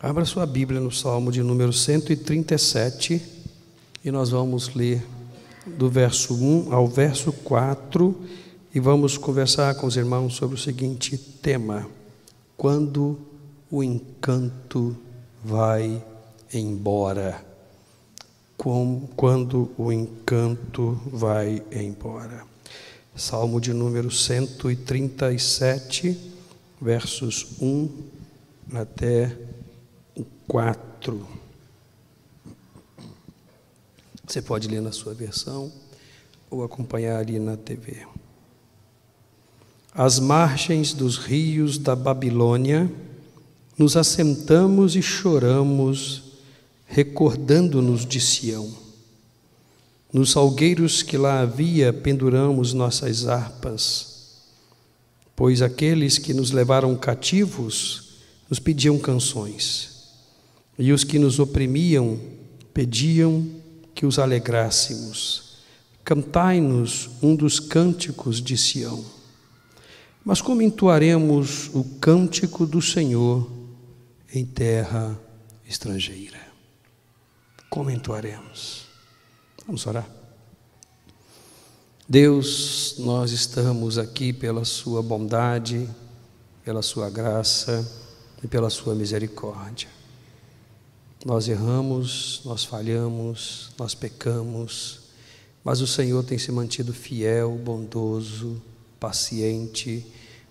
[0.00, 3.20] Abra sua Bíblia no Salmo de número 137
[4.04, 5.04] e nós vamos ler
[5.66, 8.16] do verso 1 ao verso 4
[8.72, 11.84] e vamos conversar com os irmãos sobre o seguinte tema:
[12.56, 13.18] Quando
[13.68, 14.96] o encanto
[15.44, 16.00] vai
[16.54, 17.44] embora.
[18.56, 22.44] Quando o encanto vai embora.
[23.16, 26.16] Salmo de número 137,
[26.80, 27.90] versos 1
[28.74, 29.47] até
[30.48, 31.28] 4.
[34.26, 35.70] Você pode ler na sua versão
[36.50, 38.06] ou acompanhar ali na TV.
[39.94, 42.90] Às margens dos rios da Babilônia,
[43.76, 46.22] nos assentamos e choramos,
[46.86, 48.72] recordando-nos de Sião.
[50.10, 54.46] Nos salgueiros que lá havia, penduramos nossas harpas,
[55.36, 58.14] pois aqueles que nos levaram cativos
[58.48, 59.97] nos pediam canções
[60.78, 62.18] e os que nos oprimiam
[62.72, 63.46] pediam
[63.94, 65.58] que os alegrássemos.
[66.04, 69.04] Cantai-nos um dos cânticos de Sião.
[70.24, 73.50] Mas como entoaremos o cântico do Senhor
[74.32, 75.18] em terra
[75.66, 76.38] estrangeira?
[77.68, 78.86] Como entoaremos?
[79.66, 80.08] Vamos orar.
[82.08, 85.88] Deus, nós estamos aqui pela Sua bondade,
[86.64, 87.86] pela Sua graça
[88.42, 89.97] e pela Sua misericórdia.
[91.24, 95.00] Nós erramos, nós falhamos, nós pecamos,
[95.64, 98.62] mas o Senhor tem se mantido fiel, bondoso,
[99.00, 100.06] paciente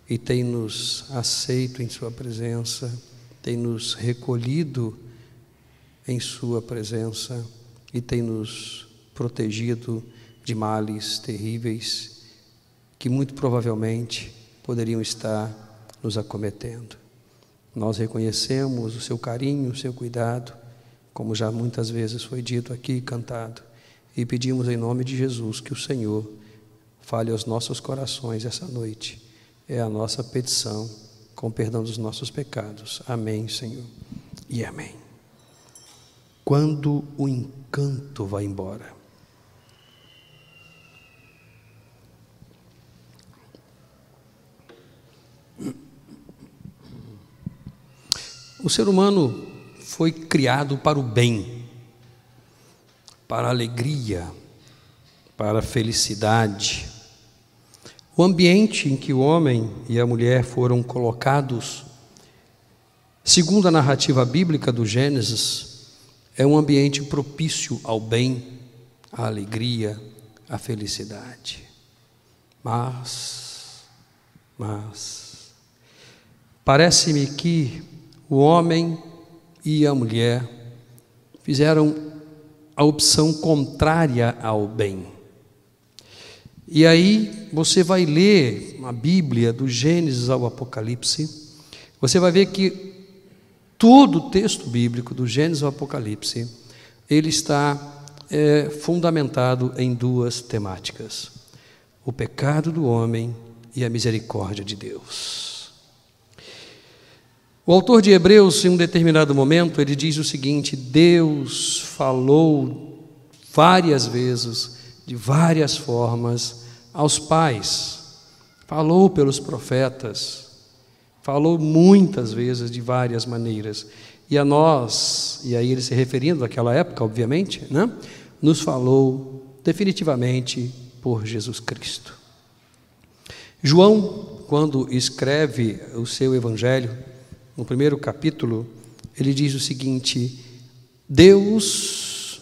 [0.10, 2.94] e tem nos aceito em Sua presença,
[3.42, 4.98] tem nos recolhido
[6.06, 7.46] em Sua presença
[7.94, 10.04] e tem nos protegido
[10.44, 12.24] de males terríveis
[13.00, 15.50] que muito provavelmente poderiam estar
[16.04, 17.07] nos acometendo.
[17.78, 20.52] Nós reconhecemos o seu carinho, o seu cuidado,
[21.14, 23.62] como já muitas vezes foi dito aqui cantado,
[24.16, 26.28] e pedimos em nome de Jesus que o Senhor
[27.02, 29.22] fale aos nossos corações essa noite.
[29.70, 30.90] É a nossa petição,
[31.36, 33.04] com perdão dos nossos pecados.
[33.08, 33.86] Amém, Senhor.
[34.50, 34.96] E amém.
[36.44, 38.92] Quando o encanto vai embora,
[48.64, 49.48] O ser humano
[49.80, 51.64] foi criado para o bem,
[53.28, 54.28] para a alegria,
[55.36, 56.90] para a felicidade.
[58.16, 61.86] O ambiente em que o homem e a mulher foram colocados,
[63.24, 65.92] segundo a narrativa bíblica do Gênesis,
[66.36, 68.60] é um ambiente propício ao bem,
[69.12, 70.02] à alegria,
[70.50, 71.64] à felicidade.
[72.64, 73.84] Mas,
[74.58, 75.54] mas,
[76.66, 77.97] parece-me que
[78.30, 78.98] o homem
[79.64, 80.48] e a mulher
[81.44, 81.96] fizeram
[82.76, 85.08] a opção contrária ao bem.
[86.68, 91.56] E aí você vai ler a Bíblia, do Gênesis ao Apocalipse,
[92.00, 92.94] você vai ver que
[93.78, 96.48] todo o texto bíblico, do Gênesis ao Apocalipse,
[97.10, 101.32] ele está é, fundamentado em duas temáticas:
[102.06, 103.36] o pecado do homem
[103.76, 105.47] e a misericórdia de Deus.
[107.70, 113.10] O autor de Hebreus, em um determinado momento, ele diz o seguinte: Deus falou
[113.54, 116.62] várias vezes, de várias formas,
[116.94, 118.20] aos pais,
[118.66, 120.46] falou pelos profetas,
[121.22, 123.86] falou muitas vezes de várias maneiras.
[124.30, 127.92] E a nós, e aí ele se referindo àquela época, obviamente, né,
[128.42, 132.14] nos falou definitivamente por Jesus Cristo.
[133.62, 137.17] João, quando escreve o seu evangelho,
[137.58, 138.68] no primeiro capítulo,
[139.20, 140.40] ele diz o seguinte:
[141.10, 142.42] Deus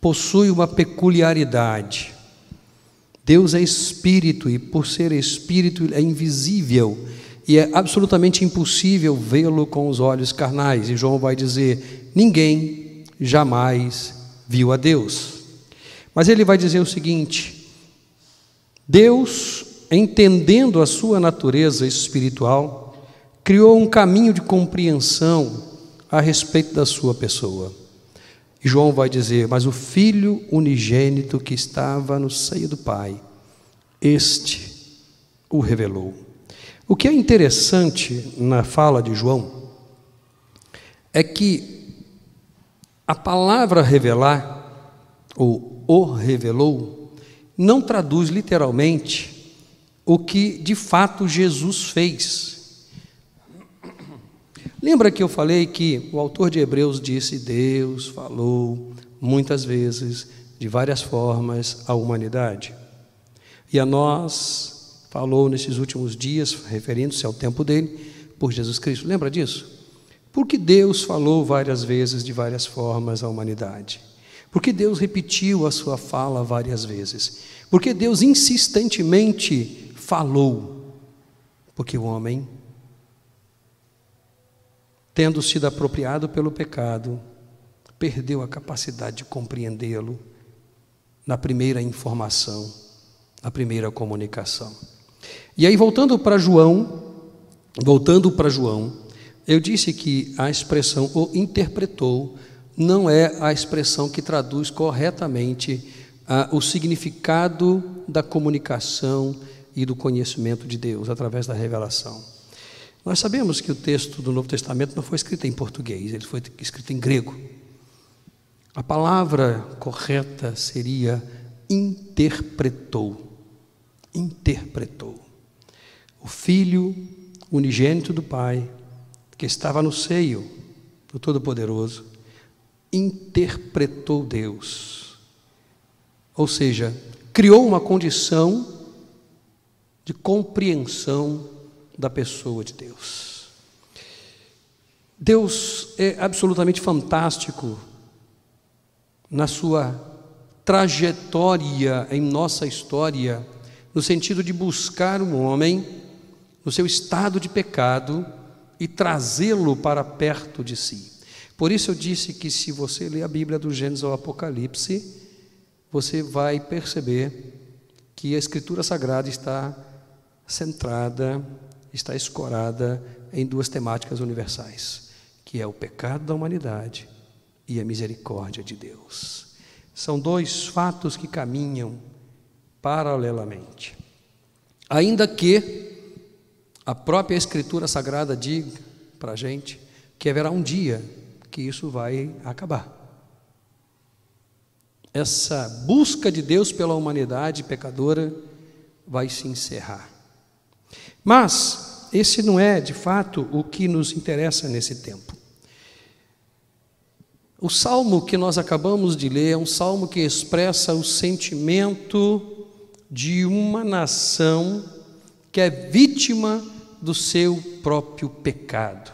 [0.00, 2.12] possui uma peculiaridade.
[3.24, 7.06] Deus é espírito e, por ser espírito, é invisível
[7.48, 10.90] e é absolutamente impossível vê-lo com os olhos carnais.
[10.90, 14.14] E João vai dizer: ninguém jamais
[14.48, 15.34] viu a Deus.
[16.14, 17.68] Mas ele vai dizer o seguinte:
[18.86, 22.85] Deus, entendendo a sua natureza espiritual,
[23.46, 25.62] criou um caminho de compreensão
[26.10, 27.72] a respeito da sua pessoa.
[28.62, 33.20] E João vai dizer: Mas o filho unigênito que estava no seio do Pai,
[34.02, 35.00] este
[35.48, 36.12] o revelou.
[36.88, 39.70] O que é interessante na fala de João
[41.12, 41.94] é que
[43.06, 44.90] a palavra revelar,
[45.36, 47.14] ou o revelou,
[47.56, 49.54] não traduz literalmente
[50.04, 52.55] o que de fato Jesus fez
[54.86, 60.28] Lembra que eu falei que o autor de Hebreus disse: Deus falou muitas vezes,
[60.60, 62.72] de várias formas, à humanidade.
[63.72, 67.98] E a nós falou nesses últimos dias, referindo-se ao tempo dele,
[68.38, 69.08] por Jesus Cristo.
[69.08, 69.66] Lembra disso?
[70.32, 74.00] Porque Deus falou várias vezes, de várias formas, à humanidade.
[74.52, 77.38] Porque Deus repetiu a sua fala várias vezes.
[77.68, 80.94] Porque Deus insistentemente falou.
[81.74, 82.46] Porque o homem
[85.16, 87.18] tendo sido apropriado pelo pecado,
[87.98, 90.18] perdeu a capacidade de compreendê-lo
[91.26, 92.70] na primeira informação,
[93.42, 94.70] na primeira comunicação.
[95.56, 97.14] E aí, voltando para João,
[97.82, 98.92] voltando para João,
[99.48, 102.36] eu disse que a expressão o interpretou
[102.76, 105.94] não é a expressão que traduz corretamente
[106.28, 109.34] ah, o significado da comunicação
[109.74, 112.35] e do conhecimento de Deus através da revelação.
[113.06, 116.42] Nós sabemos que o texto do Novo Testamento não foi escrito em português, ele foi
[116.58, 117.38] escrito em grego.
[118.74, 121.22] A palavra correta seria
[121.70, 123.38] interpretou.
[124.12, 125.24] Interpretou.
[126.20, 126.96] O Filho
[127.48, 128.68] unigênito do Pai,
[129.38, 130.44] que estava no seio
[131.12, 132.06] do Todo-Poderoso,
[132.92, 135.16] interpretou Deus.
[136.34, 136.92] Ou seja,
[137.32, 138.82] criou uma condição
[140.04, 141.55] de compreensão
[141.96, 143.46] da pessoa de Deus.
[145.18, 147.78] Deus é absolutamente fantástico
[149.30, 150.14] na sua
[150.64, 153.46] trajetória em nossa história,
[153.94, 155.86] no sentido de buscar um homem
[156.64, 158.26] no seu estado de pecado
[158.78, 161.12] e trazê-lo para perto de si.
[161.56, 165.22] Por isso eu disse que se você ler a Bíblia do Gênesis ao Apocalipse,
[165.90, 167.54] você vai perceber
[168.14, 169.74] que a Escritura Sagrada está
[170.46, 171.42] centrada
[171.96, 173.02] está escorada
[173.32, 175.10] em duas temáticas universais,
[175.44, 177.08] que é o pecado da humanidade
[177.66, 179.46] e a misericórdia de Deus.
[179.94, 181.98] São dois fatos que caminham
[182.80, 183.96] paralelamente.
[184.88, 186.14] Ainda que
[186.84, 188.78] a própria Escritura Sagrada diga
[189.18, 189.80] para a gente
[190.18, 191.02] que haverá um dia
[191.50, 192.94] que isso vai acabar.
[195.12, 198.32] Essa busca de Deus pela humanidade pecadora
[199.06, 200.15] vai se encerrar.
[201.24, 205.34] Mas esse não é, de fato, o que nos interessa nesse tempo.
[207.60, 212.66] O salmo que nós acabamos de ler é um salmo que expressa o sentimento
[213.10, 214.84] de uma nação
[215.50, 216.64] que é vítima
[217.00, 219.12] do seu próprio pecado,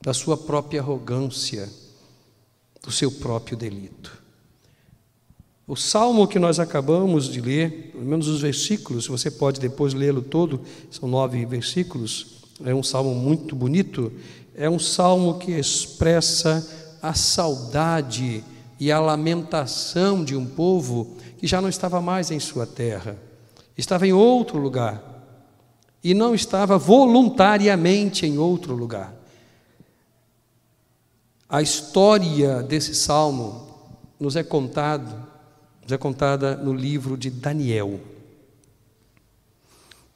[0.00, 1.68] da sua própria arrogância,
[2.82, 4.21] do seu próprio delito.
[5.72, 10.20] O salmo que nós acabamos de ler, pelo menos os versículos, você pode depois lê-lo
[10.20, 10.60] todo,
[10.90, 14.12] são nove versículos, é um salmo muito bonito,
[14.54, 18.44] é um salmo que expressa a saudade
[18.78, 23.16] e a lamentação de um povo que já não estava mais em sua terra,
[23.74, 25.02] estava em outro lugar
[26.04, 29.14] e não estava voluntariamente em outro lugar.
[31.48, 33.68] A história desse salmo
[34.20, 35.31] nos é contado
[35.90, 38.00] é contada no livro de Daniel.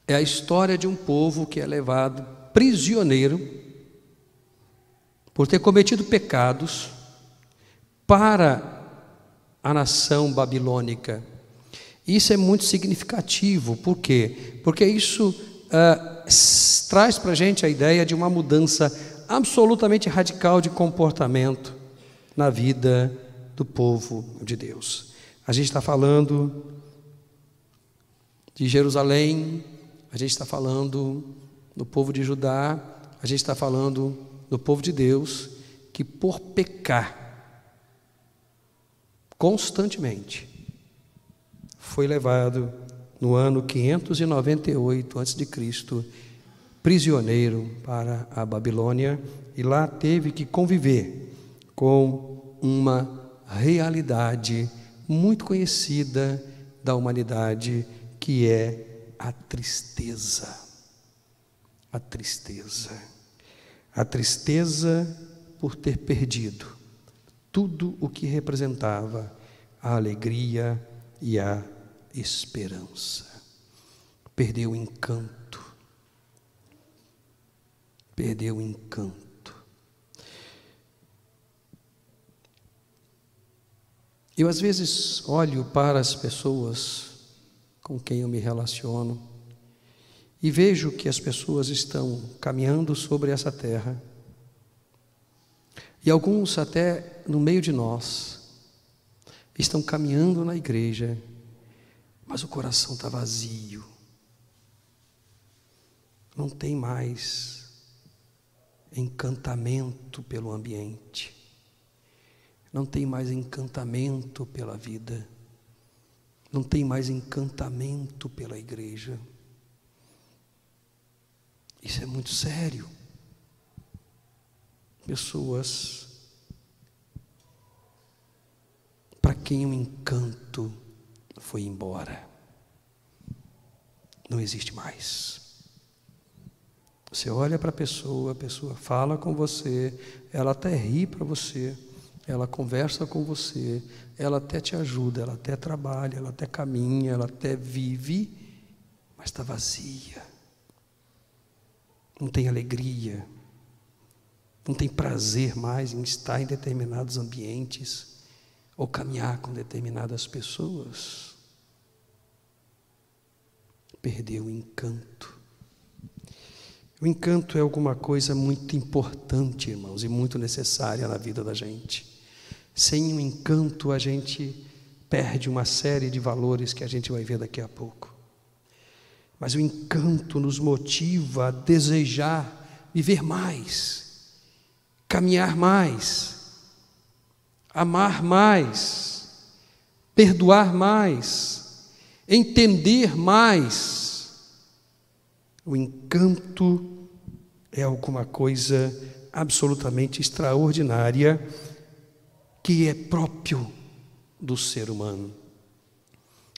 [0.07, 3.41] É a história de um povo que é levado prisioneiro
[5.35, 6.91] por ter cometido pecados
[8.07, 8.77] para
[9.63, 11.23] a nação babilônica.
[12.07, 14.61] Isso é muito significativo, por quê?
[14.63, 16.25] Porque isso uh,
[16.89, 18.97] traz para a gente a ideia de uma mudança
[19.29, 21.75] absolutamente radical de comportamento
[22.37, 23.13] na vida
[23.57, 25.16] do povo de Deus.
[25.47, 26.65] A gente está falando
[28.53, 29.63] de Jerusalém,
[30.11, 31.23] a gente está falando
[31.77, 32.83] do povo de Judá,
[33.23, 34.19] a gente está falando
[34.51, 35.51] do povo de Deus,
[35.93, 37.27] que por pecar
[39.39, 40.49] constantemente
[41.79, 42.73] foi levado
[43.21, 45.49] no ano 598 a.C.,
[46.83, 49.21] prisioneiro para a Babilônia,
[49.57, 51.33] e lá teve que conviver
[51.75, 54.69] com uma realidade
[55.09, 56.43] muito conhecida
[56.83, 57.87] da humanidade,
[58.19, 60.59] que é a tristeza.
[61.93, 62.91] A tristeza.
[63.95, 65.07] A tristeza
[65.59, 66.77] por ter perdido
[67.51, 69.35] tudo o que representava
[69.81, 70.79] a alegria
[71.23, 71.65] e a
[72.15, 73.43] esperança.
[74.35, 75.75] Perdeu o encanto.
[78.15, 79.26] Perdeu o encanto.
[84.37, 87.07] Eu às vezes olho para as pessoas
[87.83, 89.21] com quem eu me relaciono
[90.43, 94.01] e vejo que as pessoas estão caminhando sobre essa terra
[96.07, 98.41] E alguns até no meio de nós
[99.59, 101.21] estão caminhando na igreja,
[102.25, 103.85] mas o coração está vazio.
[106.37, 107.73] Não tem mais
[108.93, 111.36] encantamento pelo ambiente.
[112.77, 115.27] Não tem mais encantamento pela vida.
[116.53, 119.19] Não tem mais encantamento pela igreja.
[121.83, 122.87] Isso é muito sério.
[125.07, 126.21] Pessoas
[129.23, 130.71] para quem o encanto
[131.39, 132.29] foi embora.
[134.29, 135.65] Não existe mais.
[137.11, 139.99] Você olha para a pessoa, a pessoa fala com você,
[140.31, 141.75] ela até ri para você,
[142.27, 143.81] ela conversa com você,
[144.19, 148.37] ela até te ajuda, ela até trabalha, ela até caminha, ela até vive,
[149.17, 150.23] mas está vazia.
[152.21, 153.25] Não tem alegria,
[154.67, 158.17] não tem prazer mais em estar em determinados ambientes
[158.77, 161.37] ou caminhar com determinadas pessoas.
[164.03, 165.37] Perdeu o encanto.
[167.01, 172.16] O encanto é alguma coisa muito importante, irmãos, e muito necessária na vida da gente.
[172.77, 174.55] Sem o encanto, a gente
[175.09, 178.15] perde uma série de valores que a gente vai ver daqui a pouco.
[179.41, 184.35] Mas o encanto nos motiva a desejar viver mais,
[185.09, 186.37] caminhar mais,
[187.73, 189.31] amar mais,
[190.15, 191.89] perdoar mais,
[192.29, 194.07] entender mais
[195.67, 197.09] o encanto
[197.73, 198.95] é alguma coisa
[199.33, 201.45] absolutamente extraordinária
[202.67, 203.73] que é próprio
[204.41, 205.33] do ser humano.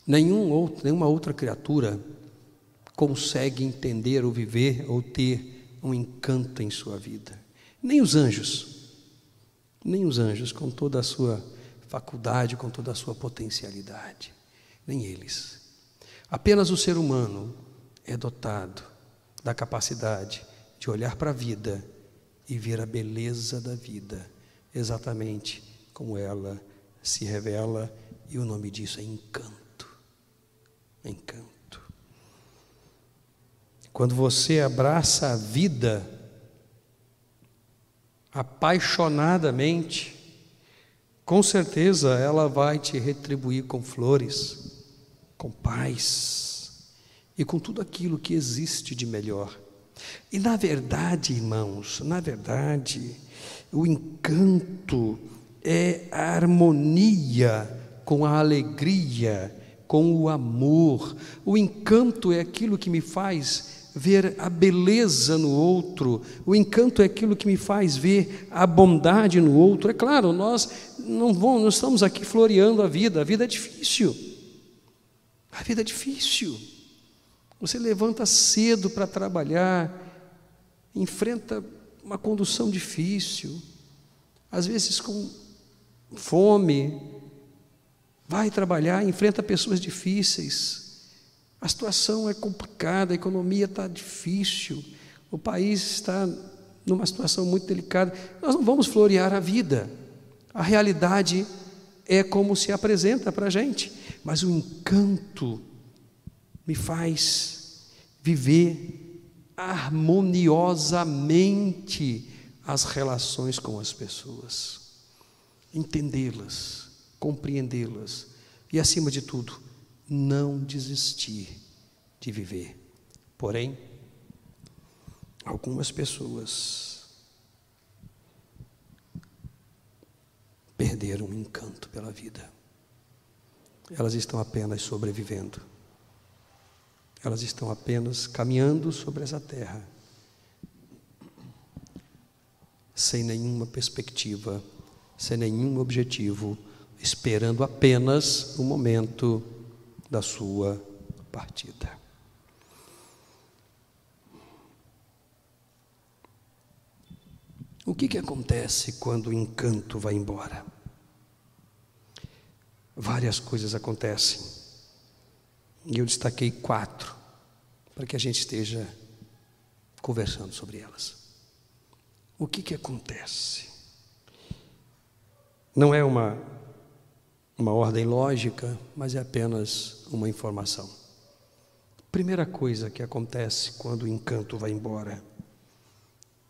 [0.07, 2.01] Nenhum outro, nenhuma outra criatura
[2.97, 7.39] consegue entender ou viver ou ter um encanto em sua vida.
[7.83, 8.95] Nem os anjos,
[9.85, 11.45] nem os anjos, com toda a sua
[11.89, 14.33] faculdade, com toda a sua potencialidade,
[14.87, 15.61] nem eles.
[16.31, 17.55] Apenas o ser humano
[18.07, 18.83] é dotado
[19.45, 20.43] da capacidade
[20.79, 21.85] de olhar para a vida
[22.49, 24.27] e ver a beleza da vida,
[24.75, 25.68] exatamente
[25.99, 26.63] como ela
[27.03, 27.93] se revela,
[28.31, 29.99] e o nome disso é encanto.
[31.05, 31.83] Encanto.
[33.93, 36.09] Quando você abraça a vida
[38.33, 40.15] apaixonadamente,
[41.25, 44.85] com certeza ela vai te retribuir com flores,
[45.37, 46.93] com paz
[47.37, 49.59] e com tudo aquilo que existe de melhor.
[50.31, 53.17] E na verdade, irmãos, na verdade,
[53.73, 55.19] o encanto
[55.71, 57.69] é a harmonia
[58.03, 59.55] com a alegria,
[59.87, 61.15] com o amor.
[61.45, 66.23] O encanto é aquilo que me faz ver a beleza no outro.
[66.47, 69.91] O encanto é aquilo que me faz ver a bondade no outro.
[69.91, 70.71] É claro, nós
[71.01, 73.21] não, vamos, não estamos aqui floreando a vida.
[73.21, 74.17] A vida é difícil.
[75.53, 76.59] A vida é difícil.
[77.61, 79.93] Você levanta cedo para trabalhar,
[80.95, 81.63] enfrenta
[82.03, 83.61] uma condução difícil,
[84.51, 85.29] às vezes com
[86.15, 87.01] fome,
[88.27, 90.89] vai trabalhar, enfrenta pessoas difíceis.
[91.61, 94.85] A situação é complicada, a economia está difícil,
[95.31, 96.29] o país está
[96.87, 98.13] numa situação muito delicada.
[98.41, 99.91] Nós não vamos florear a vida.
[100.55, 101.45] A realidade
[102.07, 103.93] é como se apresenta para a gente,
[104.25, 105.61] mas o encanto
[106.67, 107.91] me faz
[108.23, 109.23] viver
[109.57, 112.29] harmoniosamente
[112.67, 114.81] as relações com as pessoas,
[115.73, 118.29] entendê-las, compreendê-las
[118.73, 119.61] e, acima de tudo,
[120.09, 121.61] não desistir
[122.21, 122.77] de viver.
[123.37, 123.79] Porém,
[125.45, 126.99] algumas pessoas
[130.77, 132.51] perderam o encanto pela vida.
[133.91, 135.61] Elas estão apenas sobrevivendo.
[137.23, 139.87] Elas estão apenas caminhando sobre essa terra,
[142.95, 144.63] sem nenhuma perspectiva,
[145.19, 146.57] sem nenhum objetivo,
[147.01, 149.43] esperando apenas o momento
[150.09, 150.81] da sua
[151.33, 151.99] partida.
[157.85, 160.65] O que, que acontece quando o encanto vai embora?
[162.95, 164.41] Várias coisas acontecem.
[165.85, 167.17] E eu destaquei quatro,
[167.95, 168.87] para que a gente esteja
[170.01, 171.17] conversando sobre elas.
[172.39, 173.78] O que, que acontece?
[175.79, 176.37] Não é uma,
[177.57, 180.91] uma ordem lógica, mas é apenas uma informação.
[182.11, 185.23] Primeira coisa que acontece quando o encanto vai embora,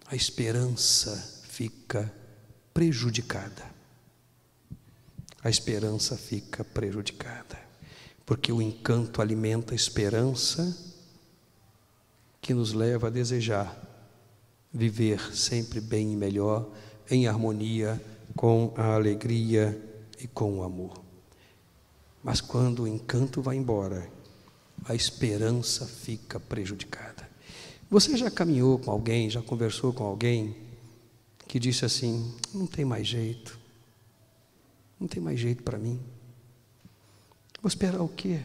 [0.07, 2.11] a esperança fica
[2.73, 3.71] prejudicada.
[5.45, 7.59] A esperança fica prejudicada,
[8.25, 10.75] porque o encanto alimenta a esperança
[12.41, 13.79] que nos leva a desejar
[14.73, 16.67] viver sempre bem e melhor,
[17.11, 18.03] em harmonia
[18.39, 19.77] com a alegria
[20.21, 21.03] e com o amor.
[22.23, 24.09] Mas quando o encanto vai embora,
[24.85, 27.29] a esperança fica prejudicada.
[27.91, 30.55] Você já caminhou com alguém, já conversou com alguém
[31.49, 33.59] que disse assim: não tem mais jeito,
[35.01, 35.99] não tem mais jeito para mim.
[37.61, 38.39] Vou esperar o quê?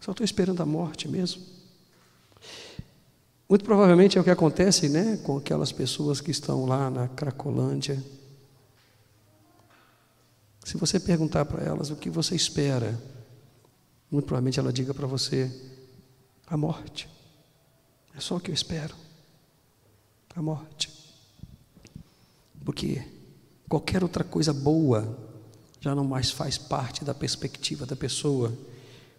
[0.00, 1.40] Só estou esperando a morte mesmo.
[3.48, 8.02] Muito provavelmente é o que acontece né, com aquelas pessoas que estão lá na Cracolândia.
[10.66, 13.00] Se você perguntar para elas o que você espera,
[14.10, 15.48] muito provavelmente ela diga para você:
[16.44, 17.08] a morte.
[18.16, 18.92] É só o que eu espero.
[20.34, 20.90] A morte.
[22.64, 23.00] Porque
[23.68, 25.16] qualquer outra coisa boa
[25.80, 28.52] já não mais faz parte da perspectiva da pessoa,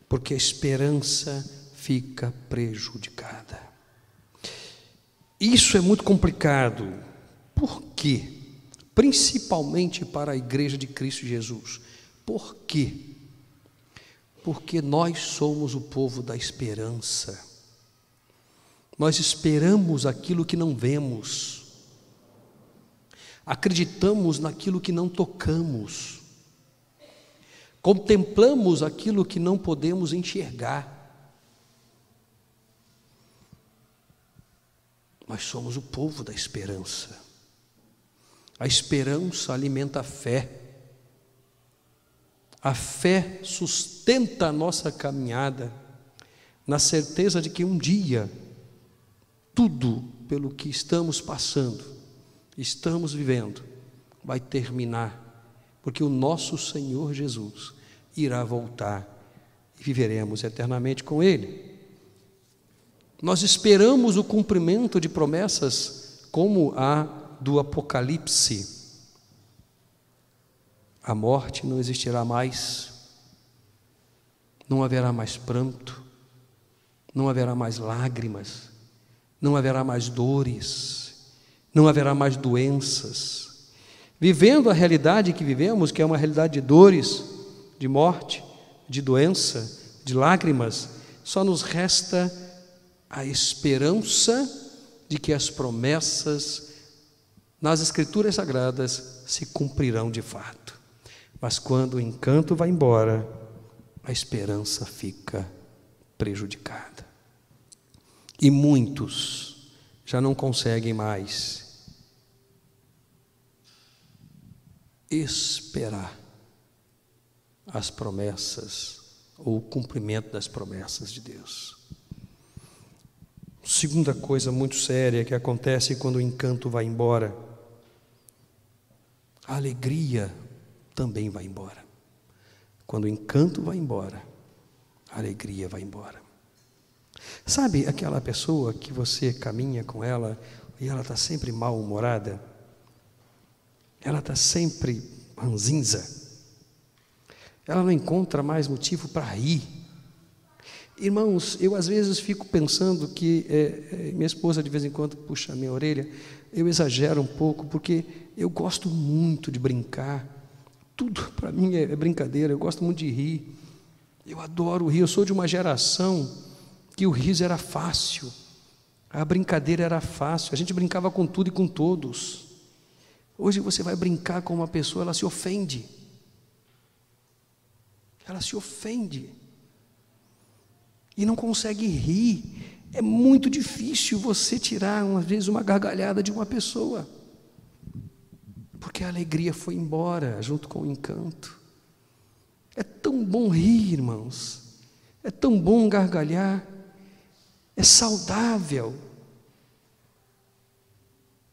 [0.09, 3.57] porque a esperança fica prejudicada.
[5.39, 6.93] Isso é muito complicado.
[7.55, 8.36] Por quê?
[8.97, 11.79] Principalmente para a igreja de Cristo Jesus.
[12.25, 12.95] Por quê?
[14.43, 17.39] Porque nós somos o povo da esperança.
[18.97, 21.65] Nós esperamos aquilo que não vemos.
[23.45, 26.21] Acreditamos naquilo que não tocamos.
[27.83, 31.13] Contemplamos aquilo que não podemos enxergar.
[35.27, 37.26] Nós somos o povo da esperança.
[38.59, 40.49] A esperança alimenta a fé.
[42.61, 45.71] A fé sustenta a nossa caminhada
[46.65, 48.29] na certeza de que um dia
[49.53, 51.83] tudo pelo que estamos passando,
[52.57, 53.63] estamos vivendo,
[54.23, 55.23] vai terminar,
[55.81, 57.73] porque o nosso Senhor Jesus
[58.15, 59.07] irá voltar
[59.79, 61.77] e viveremos eternamente com Ele.
[63.21, 68.75] Nós esperamos o cumprimento de promessas como a do Apocalipse.
[71.03, 72.91] A morte não existirá mais,
[74.67, 76.03] não haverá mais pranto,
[77.13, 78.69] não haverá mais lágrimas,
[79.41, 81.15] não haverá mais dores,
[81.73, 83.69] não haverá mais doenças.
[84.19, 87.23] Vivendo a realidade que vivemos, que é uma realidade de dores,
[87.79, 88.43] de morte,
[88.89, 90.89] de doença, de lágrimas,
[91.23, 92.31] só nos resta
[93.09, 94.49] a esperança
[95.07, 96.66] de que as promessas
[97.61, 100.79] nas Escrituras Sagradas se cumprirão de fato.
[101.39, 103.27] Mas quando o encanto vai embora,
[104.03, 105.47] a esperança fica
[106.17, 107.05] prejudicada.
[108.41, 109.71] E muitos
[110.05, 111.67] já não conseguem mais
[115.09, 116.17] esperar
[117.67, 119.01] as promessas
[119.37, 121.77] ou o cumprimento das promessas de Deus.
[123.63, 127.35] Segunda coisa muito séria que acontece quando o encanto vai embora,
[129.47, 130.33] a alegria
[130.93, 131.85] também vai embora.
[132.85, 134.21] Quando o encanto vai embora,
[135.09, 136.21] a alegria vai embora.
[137.45, 140.39] Sabe aquela pessoa que você caminha com ela
[140.79, 142.41] e ela está sempre mal-humorada?
[144.01, 145.01] Ela está sempre
[145.37, 146.27] ranzinza.
[147.65, 149.61] Ela não encontra mais motivo para rir.
[150.99, 155.53] Irmãos, eu às vezes fico pensando que é, minha esposa de vez em quando puxa
[155.53, 156.09] a minha orelha,
[156.51, 158.05] eu exagero um pouco, porque
[158.37, 160.25] eu gosto muito de brincar,
[160.95, 163.55] tudo para mim é, é brincadeira, eu gosto muito de rir,
[164.25, 166.29] eu adoro rir, eu sou de uma geração
[166.95, 168.31] que o riso era fácil,
[169.09, 172.45] a brincadeira era fácil, a gente brincava com tudo e com todos.
[173.37, 175.85] Hoje você vai brincar com uma pessoa, ela se ofende,
[178.27, 179.29] ela se ofende
[181.17, 182.76] e não consegue rir.
[182.97, 187.07] É muito difícil você tirar, às vezes, uma gargalhada de uma pessoa,
[188.79, 191.59] porque a alegria foi embora junto com o encanto.
[192.75, 194.79] É tão bom rir, irmãos,
[195.23, 196.65] é tão bom gargalhar,
[197.75, 198.95] é saudável.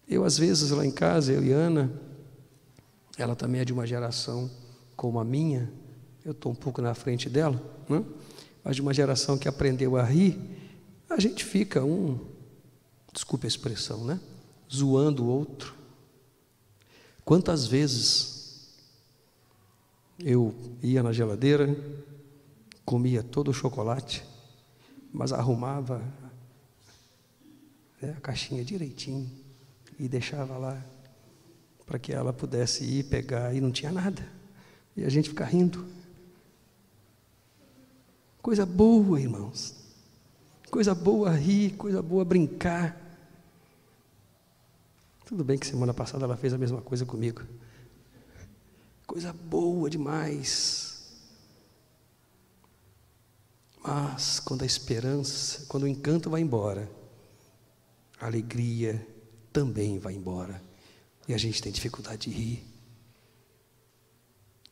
[0.09, 1.93] Eu, às vezes, lá em casa, eu e Ana,
[3.19, 4.51] ela também é de uma geração
[4.97, 5.71] como a minha,
[6.25, 8.07] eu estou um pouco na frente dela, não?
[8.65, 10.54] mas de uma geração que aprendeu a rir,
[11.09, 12.19] a gente fica um,
[13.13, 14.21] desculpe a expressão, né?
[14.73, 15.75] Zoando o outro.
[17.25, 18.69] Quantas vezes
[20.19, 21.75] eu ia na geladeira,
[22.85, 24.25] comia todo o chocolate,
[25.13, 26.03] mas arrumava
[28.01, 29.31] né, a caixinha direitinho
[29.99, 30.85] e deixava lá
[31.87, 34.27] para que ela pudesse ir pegar e não tinha nada.
[34.97, 35.87] E a gente fica rindo.
[38.41, 39.84] Coisa boa, irmãos.
[40.75, 43.01] Coisa boa rir, coisa boa brincar.
[45.25, 47.43] Tudo bem que semana passada ela fez a mesma coisa comigo.
[49.07, 51.15] Coisa boa demais.
[53.85, 56.91] Mas quando a esperança, quando o encanto vai embora,
[58.21, 59.07] a alegria
[59.53, 60.61] também vai embora.
[61.29, 62.67] E a gente tem dificuldade de rir.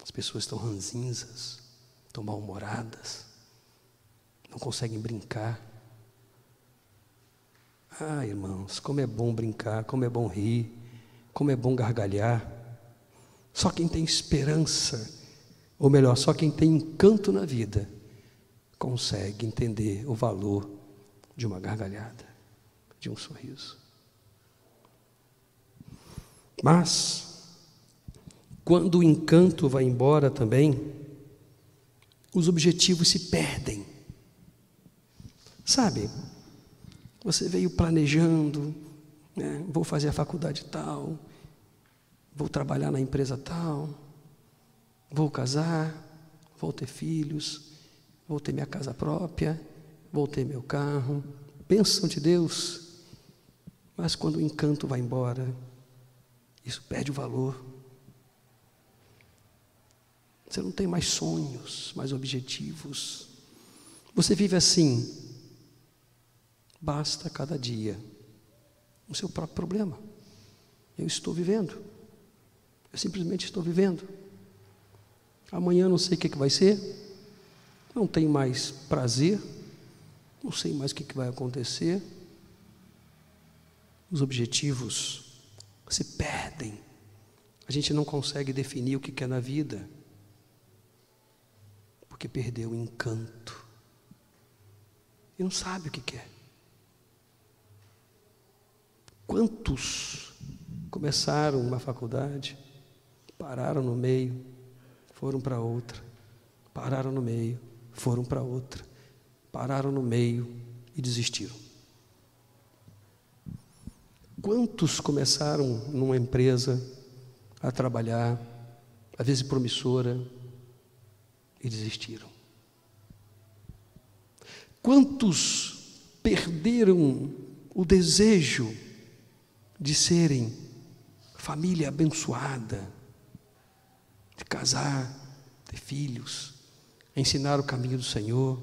[0.03, 1.63] As pessoas estão ranzinzas,
[2.09, 3.25] estão mal-humoradas,
[4.51, 5.71] não conseguem brincar.
[8.01, 10.73] Ah, irmãos, como é bom brincar, como é bom rir,
[11.33, 12.51] como é bom gargalhar.
[13.53, 15.11] Só quem tem esperança,
[15.79, 17.89] ou melhor, só quem tem encanto na vida,
[18.79, 20.71] consegue entender o valor
[21.37, 22.27] de uma gargalhada,
[22.99, 23.79] de um sorriso.
[26.63, 27.43] Mas,
[28.65, 30.95] quando o encanto vai embora também,
[32.35, 33.85] os objetivos se perdem.
[35.63, 36.09] Sabe,
[37.25, 38.75] você veio planejando,
[39.37, 41.19] né, vou fazer a faculdade tal,
[42.35, 43.91] vou trabalhar na empresa tal,
[45.11, 45.95] vou casar,
[46.59, 47.73] vou ter filhos,
[48.29, 49.61] vou ter minha casa própria,
[50.13, 51.23] vou ter meu carro.
[51.69, 52.89] Bênção de Deus.
[53.97, 55.55] Mas quando o encanto vai embora,
[56.65, 57.63] isso perde o valor.
[60.49, 63.29] Você não tem mais sonhos, mais objetivos.
[64.15, 65.32] Você vive assim.
[66.83, 67.97] Basta cada dia
[69.09, 69.97] o seu próprio problema.
[70.99, 71.81] Eu estou vivendo.
[72.93, 74.03] Eu simplesmente estou vivendo.
[75.53, 76.77] Amanhã não sei o que, que vai ser.
[77.95, 79.41] Não tenho mais prazer.
[80.43, 82.03] Não sei mais o que, que vai acontecer.
[84.11, 85.39] Os objetivos
[85.89, 86.81] se perdem.
[87.69, 89.89] A gente não consegue definir o que quer na vida,
[92.09, 93.65] porque perdeu o encanto.
[95.39, 96.29] E não sabe o que quer.
[99.27, 100.33] Quantos
[100.91, 102.59] começaram uma faculdade,
[103.39, 104.45] pararam no meio,
[105.15, 106.03] foram para outra,
[106.75, 107.59] pararam no meio,
[107.93, 108.85] foram para outra,
[109.51, 110.55] pararam no meio
[110.95, 111.55] e desistiram?
[114.41, 116.83] Quantos começaram numa empresa
[117.61, 118.41] a trabalhar,
[119.17, 120.21] às vezes promissora,
[121.63, 122.29] e desistiram?
[124.83, 127.31] Quantos perderam
[127.73, 128.75] o desejo
[129.83, 130.57] de serem
[131.37, 132.89] família abençoada,
[134.37, 135.13] de casar,
[135.65, 136.55] ter filhos,
[137.17, 138.63] ensinar o caminho do Senhor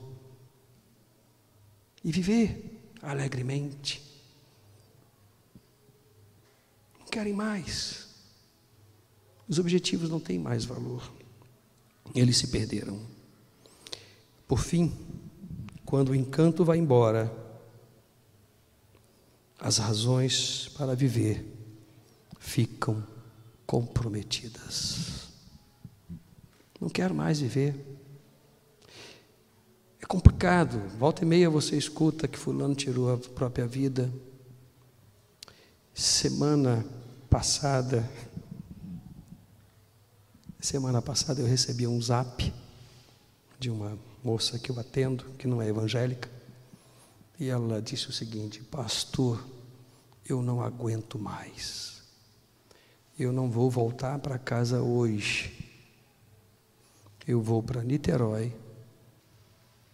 [2.03, 4.09] e viver alegremente?
[7.09, 8.07] querem mais.
[9.47, 11.11] Os objetivos não têm mais valor.
[12.13, 12.99] Eles se perderam.
[14.47, 14.95] Por fim,
[15.85, 17.31] quando o encanto vai embora,
[19.59, 21.45] as razões para viver
[22.39, 23.05] ficam
[23.65, 25.27] comprometidas.
[26.79, 27.75] Não quero mais viver.
[30.01, 30.79] É complicado.
[30.97, 34.09] Volta e meia você escuta que fulano tirou a própria vida.
[35.93, 36.85] Semana
[37.29, 38.09] passada,
[40.59, 42.53] semana passada eu recebi um zap
[43.59, 46.29] de uma moça que eu atendo, que não é evangélica,
[47.39, 49.43] e ela disse o seguinte: Pastor,
[50.27, 52.03] eu não aguento mais,
[53.17, 55.57] eu não vou voltar para casa hoje,
[57.25, 58.53] eu vou para Niterói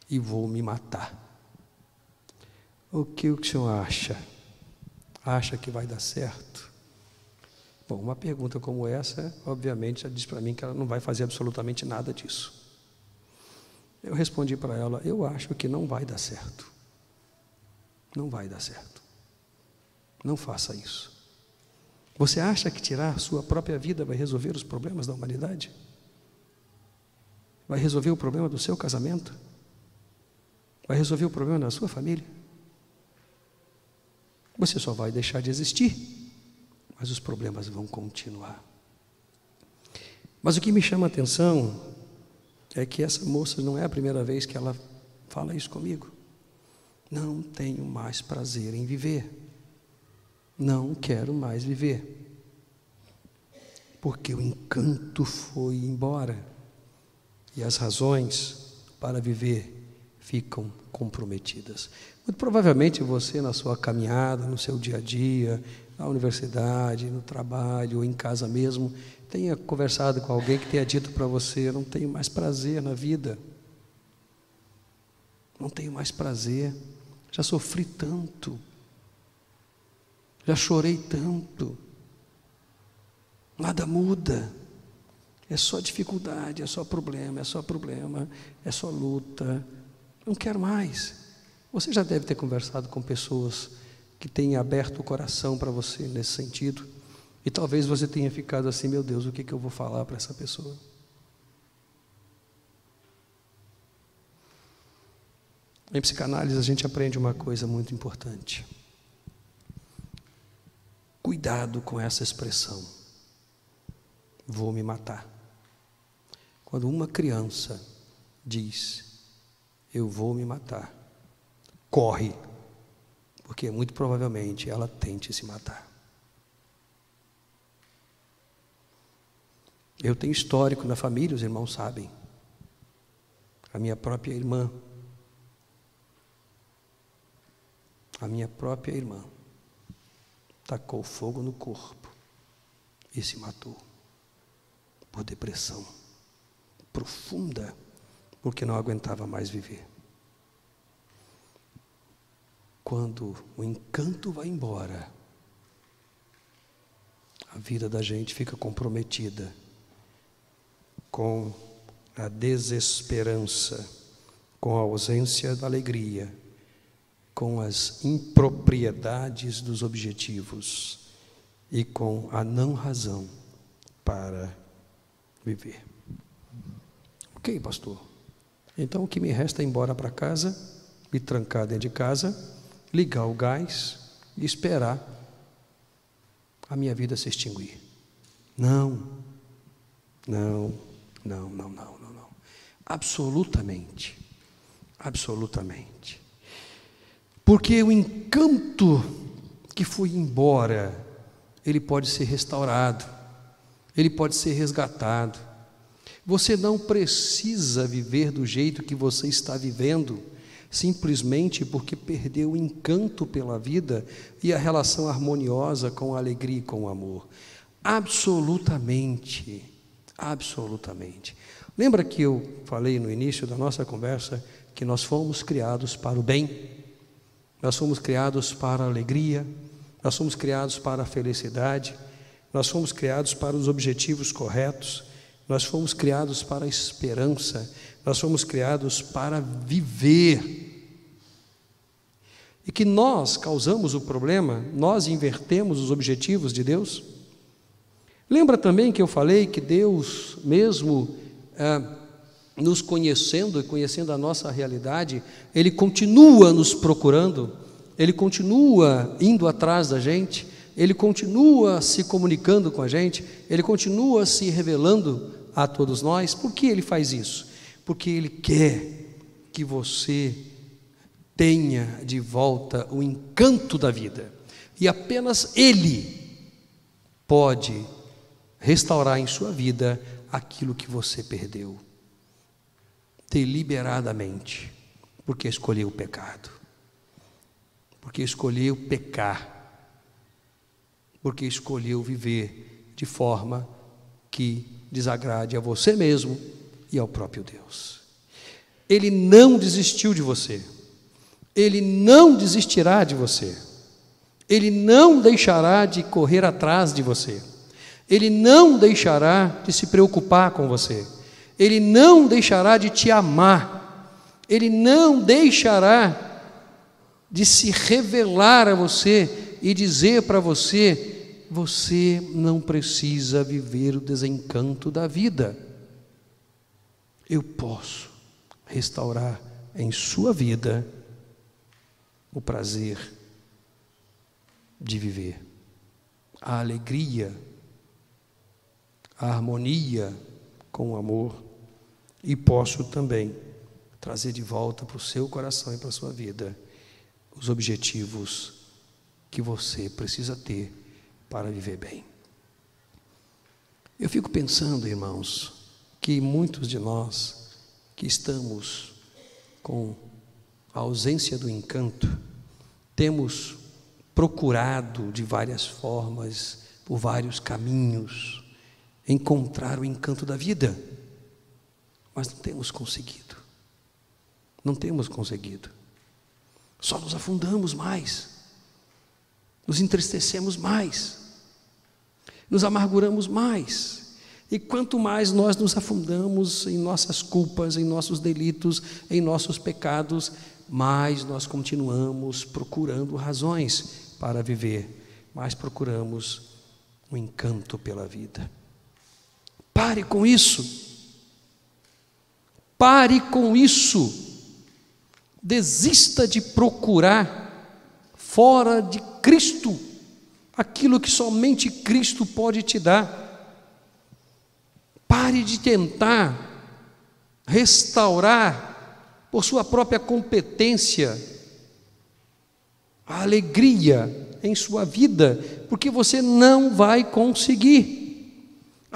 [0.10, 1.23] e vou me matar.
[2.91, 4.17] O que o senhor acha?
[5.23, 6.71] Acha que vai dar certo?
[7.88, 11.23] Bom, uma pergunta como essa, obviamente, já diz para mim que ela não vai fazer
[11.23, 12.53] absolutamente nada disso.
[14.01, 16.74] Eu respondi para ela: eu acho que não vai dar certo.
[18.15, 19.01] Não vai dar certo.
[20.23, 21.13] Não faça isso.
[22.17, 25.71] Você acha que tirar sua própria vida vai resolver os problemas da humanidade?
[27.67, 29.34] Vai resolver o problema do seu casamento?
[30.88, 32.25] Vai resolver o problema da sua família?
[34.58, 36.15] Você só vai deixar de existir
[36.99, 38.63] mas os problemas vão continuar.
[40.41, 41.93] Mas o que me chama a atenção
[42.73, 44.75] é que essa moça não é a primeira vez que ela
[45.28, 46.12] fala isso comigo.
[47.09, 49.29] Não tenho mais prazer em viver.
[50.57, 52.23] Não quero mais viver.
[54.01, 56.37] Porque o encanto foi embora
[57.55, 59.71] e as razões para viver
[60.19, 61.89] ficam comprometidas.
[62.25, 65.63] Muito provavelmente você, na sua caminhada, no seu dia a dia,
[65.97, 68.93] na universidade, no trabalho, ou em casa mesmo,
[69.29, 73.37] tenha conversado com alguém que tenha dito para você: não tenho mais prazer na vida,
[75.59, 76.73] não tenho mais prazer,
[77.36, 78.58] já sofri tanto,
[80.48, 81.78] já chorei tanto,
[83.60, 84.54] nada muda.
[85.50, 88.30] É só dificuldade, é só problema, é só problema,
[88.63, 89.67] é só luta.
[90.26, 91.26] Não quero mais.
[91.74, 93.71] Você já deve ter conversado com pessoas
[94.17, 96.88] que têm aberto o coração para você nesse sentido.
[97.45, 100.15] E talvez você tenha ficado assim, meu Deus, o que, que eu vou falar para
[100.15, 100.74] essa pessoa?
[105.95, 108.65] Em psicanálise a gente aprende uma coisa muito importante.
[111.23, 112.86] Cuidado com essa expressão.
[114.45, 115.25] Vou me matar.
[116.65, 117.81] Quando uma criança
[118.45, 119.21] diz,
[119.93, 120.93] eu vou me matar,
[121.89, 122.36] corre,
[123.45, 125.89] porque muito provavelmente ela tente se matar.
[130.03, 132.12] Eu tenho histórico na família, os irmãos sabem.
[133.73, 134.69] A minha própria irmã,
[138.19, 139.23] a minha própria irmã,
[140.65, 142.10] tacou fogo no corpo
[143.13, 143.78] e se matou
[145.12, 145.86] por depressão
[146.91, 147.75] profunda,
[148.41, 149.86] porque não aguentava mais viver.
[152.86, 155.12] Quando o encanto vai embora,
[157.51, 159.54] a vida da gente fica comprometida
[161.12, 161.54] com
[162.15, 163.89] a desesperança,
[164.60, 166.34] com a ausência da alegria,
[167.36, 171.00] com as impropriedades dos objetivos
[171.69, 173.30] e com a não razão
[174.06, 174.56] para
[175.45, 175.84] viver.
[177.36, 178.02] Ok, pastor.
[178.78, 180.58] Então o que me resta é ir embora para casa,
[181.12, 182.56] me trancar dentro de casa,
[182.93, 184.00] ligar o gás
[184.38, 184.98] e esperar
[186.69, 187.78] a minha vida se extinguir.
[188.58, 189.21] Não,
[190.26, 190.74] não,
[191.24, 192.30] não, não, não, não, não.
[192.86, 194.17] Absolutamente,
[194.98, 196.24] absolutamente.
[197.45, 199.03] Porque o encanto
[199.75, 201.05] que foi embora,
[201.63, 203.05] ele pode ser restaurado,
[203.95, 205.38] ele pode ser resgatado.
[206.25, 210.19] Você não precisa viver do jeito que você está vivendo,
[210.71, 214.03] simplesmente porque perdeu o encanto pela vida
[214.41, 217.27] e a relação harmoniosa com a alegria e com o amor.
[217.84, 219.63] Absolutamente,
[220.17, 221.38] absolutamente.
[221.77, 226.23] Lembra que eu falei no início da nossa conversa que nós fomos criados para o
[226.23, 226.74] bem,
[227.65, 229.43] nós fomos criados para a alegria,
[230.04, 231.95] nós fomos criados para a felicidade,
[232.54, 235.04] nós fomos criados para os objetivos corretos.
[235.49, 237.73] Nós fomos criados para a esperança,
[238.06, 241.01] nós fomos criados para viver.
[242.67, 247.01] E que nós causamos o problema, nós invertemos os objetivos de Deus.
[248.30, 251.15] Lembra também que eu falei que Deus, mesmo
[251.58, 251.82] é,
[252.55, 255.21] nos conhecendo e conhecendo a nossa realidade,
[255.53, 257.51] Ele continua nos procurando,
[257.97, 264.25] Ele continua indo atrás da gente, Ele continua se comunicando com a gente, Ele continua
[264.25, 266.35] se revelando a todos nós.
[266.35, 267.47] Por que ele faz isso?
[267.85, 269.05] Porque ele quer
[269.53, 270.35] que você
[271.35, 274.31] tenha de volta o encanto da vida.
[274.79, 276.21] E apenas ele
[277.25, 277.85] pode
[278.59, 281.77] restaurar em sua vida aquilo que você perdeu.
[283.29, 284.71] Deliberadamente,
[285.25, 286.49] porque escolheu o pecado.
[287.99, 289.51] Porque escolheu pecar.
[291.21, 293.67] Porque escolheu viver de forma
[294.29, 296.39] que desagrade a você mesmo
[296.91, 298.01] e ao próprio Deus.
[298.88, 300.61] Ele não desistiu de você.
[301.55, 303.57] Ele não desistirá de você.
[304.47, 307.41] Ele não deixará de correr atrás de você.
[308.07, 311.05] Ele não deixará de se preocupar com você.
[311.57, 314.41] Ele não deixará de te amar.
[314.47, 316.41] Ele não deixará
[317.31, 324.91] de se revelar a você e dizer para você você não precisa viver o desencanto
[324.91, 325.57] da vida.
[327.29, 328.11] Eu posso
[328.65, 329.41] restaurar
[329.75, 330.85] em sua vida
[332.31, 332.97] o prazer
[334.79, 335.39] de viver,
[336.41, 337.33] a alegria,
[339.17, 340.13] a harmonia
[340.75, 341.41] com amor,
[342.21, 343.33] e posso também
[344.01, 346.53] trazer de volta para o seu coração e para a sua vida
[347.33, 348.55] os objetivos
[349.31, 350.73] que você precisa ter
[351.29, 352.03] para viver bem.
[353.97, 355.53] Eu fico pensando, irmãos,
[356.01, 357.55] que muitos de nós
[357.95, 358.95] que estamos
[359.63, 359.95] com
[360.73, 362.05] a ausência do encanto,
[362.93, 363.55] temos
[364.13, 368.44] procurado de várias formas, por vários caminhos,
[369.07, 370.77] encontrar o encanto da vida,
[372.13, 373.35] mas não temos conseguido.
[374.63, 375.69] Não temos conseguido.
[376.79, 378.29] Só nos afundamos mais,
[379.65, 381.17] nos entristecemos mais,
[382.49, 384.05] nos amarguramos mais.
[384.51, 390.31] E quanto mais nós nos afundamos em nossas culpas, em nossos delitos, em nossos pecados,
[390.69, 396.41] mais nós continuamos procurando razões para viver, mais procuramos
[397.11, 398.49] o um encanto pela vida.
[399.75, 400.65] Pare com isso.
[402.77, 404.47] Pare com isso.
[405.43, 407.75] Desista de procurar
[408.15, 409.77] fora de Cristo
[410.55, 413.21] aquilo que somente Cristo pode te dar.
[415.09, 416.73] Pare de tentar
[417.45, 421.21] restaurar por sua própria competência
[423.05, 428.04] a alegria em sua vida, porque você não vai conseguir.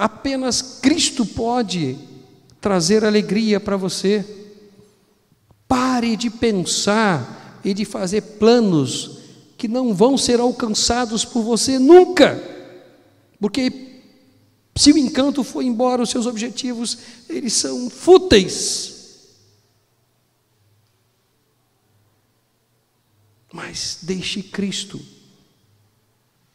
[0.00, 1.98] Apenas Cristo pode
[2.58, 4.24] trazer alegria para você.
[5.68, 9.18] Pare de pensar e de fazer planos
[9.58, 12.42] que não vão ser alcançados por você nunca,
[13.38, 14.00] porque
[14.74, 16.96] se o encanto for embora, os seus objetivos,
[17.28, 19.36] eles são fúteis.
[23.52, 24.98] Mas deixe Cristo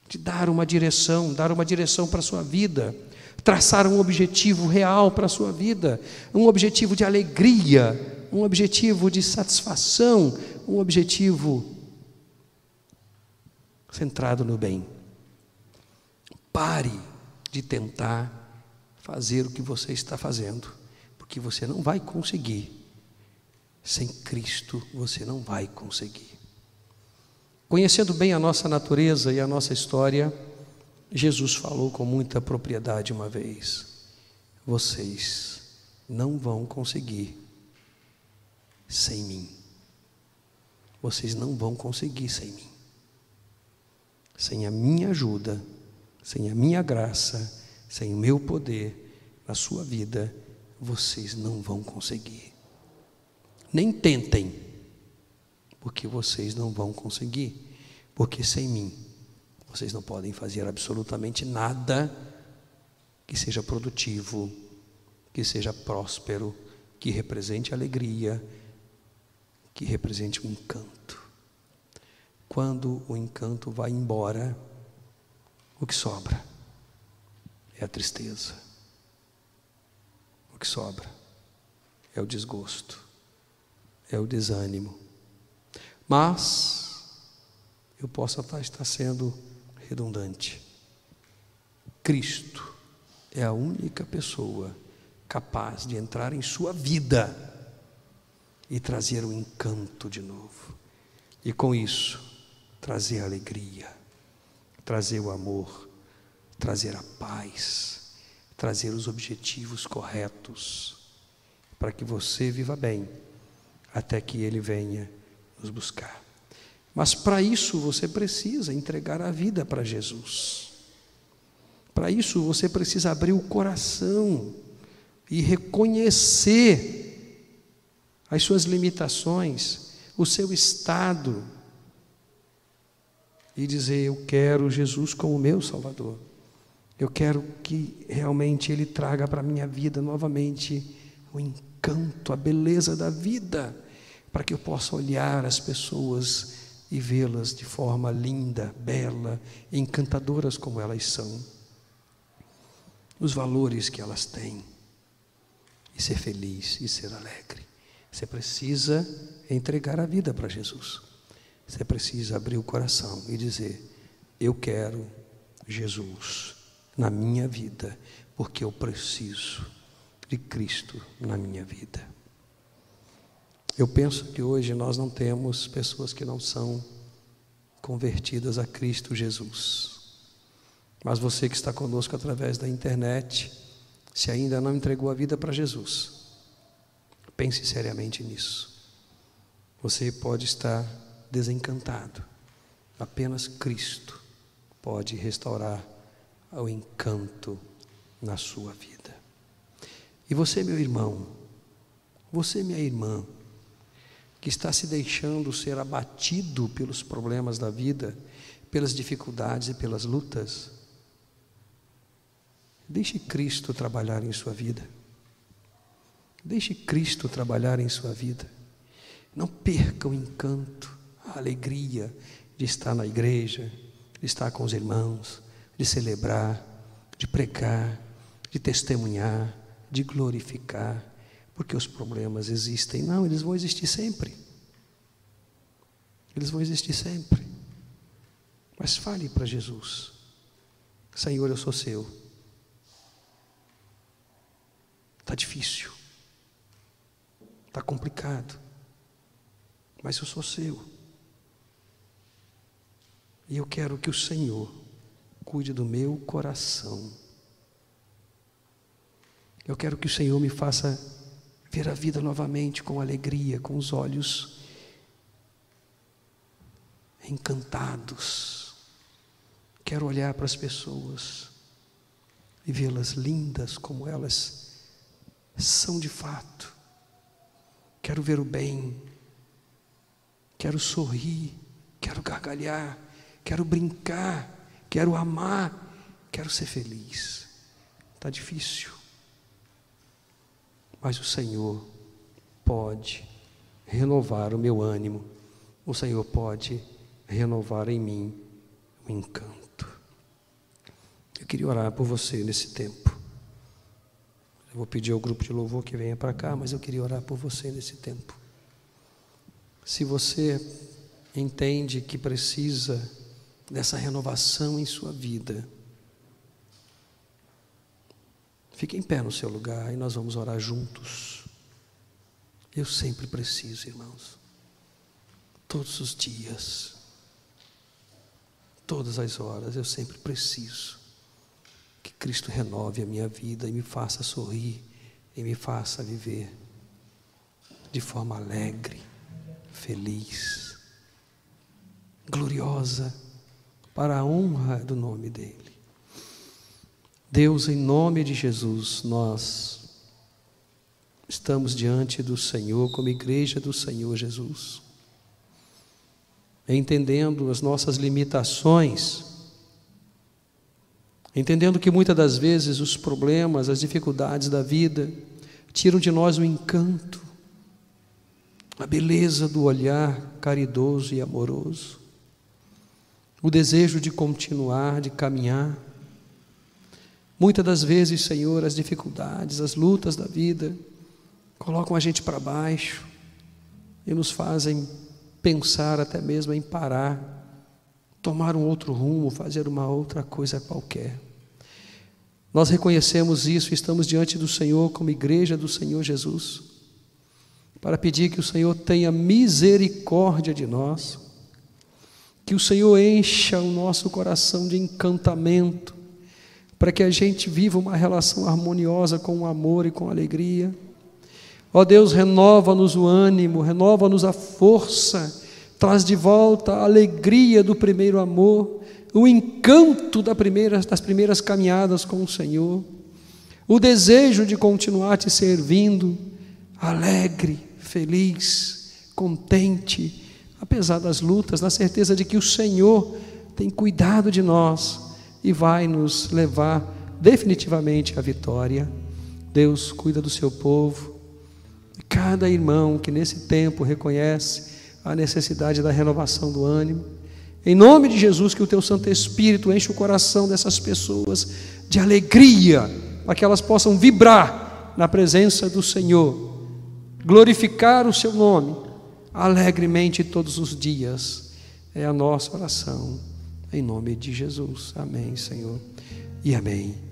[0.08, 2.96] te dar uma direção, dar uma direção para a sua vida,
[3.44, 6.00] traçar um objetivo real para a sua vida,
[6.34, 11.76] um objetivo de alegria, um objetivo de satisfação, um objetivo
[13.92, 14.86] centrado no bem.
[16.52, 17.00] Pare
[17.52, 18.32] de tentar
[18.98, 20.74] fazer o que você está fazendo,
[21.18, 22.72] porque você não vai conseguir.
[23.84, 26.36] Sem Cristo você não vai conseguir.
[27.70, 30.34] Conhecendo bem a nossa natureza e a nossa história,
[31.18, 33.86] Jesus falou com muita propriedade uma vez:
[34.66, 35.62] vocês
[36.10, 37.38] não vão conseguir
[38.86, 39.50] sem mim.
[41.02, 42.68] Vocês não vão conseguir sem mim.
[44.38, 45.64] Sem a minha ajuda,
[46.22, 50.36] sem a minha graça, sem o meu poder na sua vida,
[50.82, 52.52] vocês não vão conseguir.
[53.72, 54.54] Nem tentem,
[55.80, 57.56] porque vocês não vão conseguir,
[58.14, 59.05] porque sem mim
[59.76, 62.10] vocês não podem fazer absolutamente nada
[63.28, 64.50] que seja produtivo,
[65.34, 66.56] que seja próspero,
[66.98, 68.42] que represente alegria,
[69.74, 71.22] que represente um encanto.
[72.48, 74.58] Quando o encanto vai embora,
[75.78, 76.42] o que sobra
[77.78, 78.54] é a tristeza.
[80.54, 81.10] O que sobra
[82.16, 82.98] é o desgosto,
[84.10, 84.98] é o desânimo.
[86.08, 87.04] Mas
[88.00, 89.34] eu posso estar sendo
[89.90, 90.62] redundante.
[92.04, 92.74] Cristo
[93.32, 94.76] é a única pessoa
[95.28, 97.36] capaz de entrar em sua vida
[98.70, 100.76] e trazer o encanto de novo.
[101.44, 102.20] E com isso,
[102.80, 104.06] trazer alegria
[104.86, 105.90] trazer o amor,
[106.60, 108.14] trazer a paz,
[108.56, 111.10] trazer os objetivos corretos,
[111.80, 113.10] para que você viva bem,
[113.92, 115.12] até que Ele venha
[115.60, 116.25] nos buscar.
[116.96, 120.72] Mas para isso você precisa entregar a vida para Jesus.
[121.94, 124.56] Para isso você precisa abrir o coração
[125.30, 127.02] e reconhecer
[128.30, 131.44] as suas limitações, o seu estado,
[133.58, 136.18] e dizer: Eu quero Jesus como meu Salvador.
[136.98, 140.96] Eu quero que realmente Ele traga para a minha vida novamente
[141.34, 143.76] o encanto, a beleza da vida,
[144.32, 150.80] para que eu possa olhar as pessoas e vê-las de forma linda, bela, encantadoras como
[150.80, 151.44] elas são,
[153.20, 154.64] os valores que elas têm,
[155.96, 157.66] e ser feliz e ser alegre.
[158.12, 159.06] Você precisa
[159.50, 161.02] entregar a vida para Jesus.
[161.68, 163.94] Você precisa abrir o coração e dizer:
[164.40, 165.10] Eu quero
[165.68, 166.56] Jesus
[166.98, 167.98] na minha vida,
[168.36, 169.66] porque eu preciso
[170.28, 172.15] de Cristo na minha vida.
[173.78, 176.84] Eu penso que hoje nós não temos pessoas que não são
[177.82, 179.96] convertidas a Cristo Jesus.
[181.04, 183.52] Mas você que está conosco através da internet,
[184.14, 186.26] se ainda não entregou a vida para Jesus,
[187.36, 188.74] pense seriamente nisso.
[189.84, 190.84] Você pode estar
[191.30, 192.24] desencantado.
[192.98, 194.22] Apenas Cristo
[194.82, 195.86] pode restaurar
[196.52, 197.60] o encanto
[198.22, 199.14] na sua vida.
[200.30, 201.28] E você, meu irmão,
[202.32, 203.26] você, minha irmã,
[204.46, 208.16] que está se deixando ser abatido pelos problemas da vida,
[208.70, 210.70] pelas dificuldades e pelas lutas.
[212.88, 214.88] Deixe Cristo trabalhar em sua vida.
[216.44, 218.48] Deixe Cristo trabalhar em sua vida.
[219.36, 222.16] Não perca o encanto, a alegria
[222.56, 223.72] de estar na igreja,
[224.20, 225.42] de estar com os irmãos,
[225.76, 226.64] de celebrar,
[227.18, 228.00] de pregar,
[228.52, 229.52] de testemunhar,
[229.90, 231.04] de glorificar,
[231.56, 233.02] porque os problemas existem.
[233.02, 234.36] Não, eles vão existir sempre.
[236.36, 237.48] Eles vão existir sempre.
[238.78, 240.12] Mas fale para Jesus:
[241.16, 242.06] Senhor, eu sou seu.
[245.20, 245.92] Está difícil.
[247.68, 248.60] Está complicado.
[250.04, 250.84] Mas eu sou seu.
[253.48, 254.72] E eu quero que o Senhor
[255.44, 257.14] cuide do meu coração.
[259.66, 261.00] Eu quero que o Senhor me faça
[261.76, 264.60] ver a vida novamente com alegria, com os olhos
[267.30, 268.74] encantados.
[269.84, 271.50] Quero olhar para as pessoas
[272.66, 274.86] e vê-las lindas como elas
[275.58, 276.74] são de fato.
[278.02, 278.96] Quero ver o bem,
[280.58, 281.54] quero sorrir,
[282.00, 282.98] quero gargalhar,
[283.44, 284.50] quero brincar,
[284.90, 285.74] quero amar,
[286.32, 287.50] quero ser feliz.
[288.16, 288.95] Está difícil,
[291.06, 291.86] mas o Senhor
[292.66, 293.24] pode
[293.86, 295.24] renovar o meu ânimo,
[295.86, 296.82] o Senhor pode
[297.28, 298.34] renovar em mim
[299.08, 299.88] o encanto.
[301.40, 303.16] Eu queria orar por você nesse tempo.
[304.72, 307.22] Eu vou pedir ao grupo de louvor que venha para cá, mas eu queria orar
[307.22, 308.36] por você nesse tempo.
[309.86, 310.60] Se você
[311.36, 313.12] entende que precisa
[313.70, 315.70] dessa renovação em sua vida,
[318.76, 321.46] fique em pé no seu lugar e nós vamos orar juntos.
[322.76, 324.38] Eu sempre preciso, irmãos,
[325.68, 326.96] todos os dias,
[328.86, 331.00] todas as horas, eu sempre preciso
[332.04, 334.84] que Cristo renove a minha vida e me faça sorrir
[335.36, 336.54] e me faça viver
[337.92, 339.02] de forma alegre,
[339.72, 340.78] feliz,
[342.30, 343.16] gloriosa,
[343.94, 345.65] para a honra do nome dEle.
[347.36, 349.90] Deus, em nome de Jesus, nós
[351.28, 354.82] estamos diante do Senhor, como igreja do Senhor Jesus,
[356.66, 359.26] entendendo as nossas limitações,
[361.36, 365.12] entendendo que muitas das vezes os problemas, as dificuldades da vida
[365.74, 367.22] tiram de nós o encanto,
[368.80, 372.00] a beleza do olhar caridoso e amoroso,
[373.42, 375.78] o desejo de continuar, de caminhar.
[377.40, 380.76] Muitas das vezes, Senhor, as dificuldades, as lutas da vida
[381.58, 383.06] colocam a gente para baixo
[384.08, 384.88] e nos fazem
[385.42, 387.34] pensar até mesmo em parar,
[388.22, 391.20] tomar um outro rumo, fazer uma outra coisa qualquer.
[392.54, 396.64] Nós reconhecemos isso e estamos diante do Senhor como igreja do Senhor Jesus,
[397.82, 401.20] para pedir que o Senhor tenha misericórdia de nós,
[402.46, 405.95] que o Senhor encha o nosso coração de encantamento,
[406.78, 410.74] para que a gente viva uma relação harmoniosa com o amor e com a alegria.
[411.74, 415.44] Ó Deus, renova-nos o ânimo, renova-nos a força,
[415.80, 418.82] traz de volta a alegria do primeiro amor
[419.16, 422.84] o encanto das primeiras, das primeiras caminhadas com o Senhor,
[423.66, 426.18] o desejo de continuar te servindo,
[426.82, 430.22] alegre, feliz, contente,
[430.60, 433.16] apesar das lutas, na certeza de que o Senhor
[433.56, 435.15] tem cuidado de nós
[435.46, 436.84] e vai nos levar
[437.22, 438.90] definitivamente à vitória.
[439.54, 441.20] Deus cuida do seu povo.
[442.10, 444.74] Cada irmão que nesse tempo reconhece
[445.04, 447.06] a necessidade da renovação do ânimo,
[447.64, 451.48] em nome de Jesus, que o teu Santo Espírito enche o coração dessas pessoas
[451.88, 452.90] de alegria,
[453.24, 456.58] para que elas possam vibrar na presença do Senhor,
[457.24, 458.76] glorificar o seu nome
[459.32, 461.52] alegremente todos os dias.
[461.94, 463.20] É a nossa oração,
[463.76, 464.94] em nome de Jesus.
[464.96, 465.80] Amém, Senhor,
[466.44, 467.05] e amém.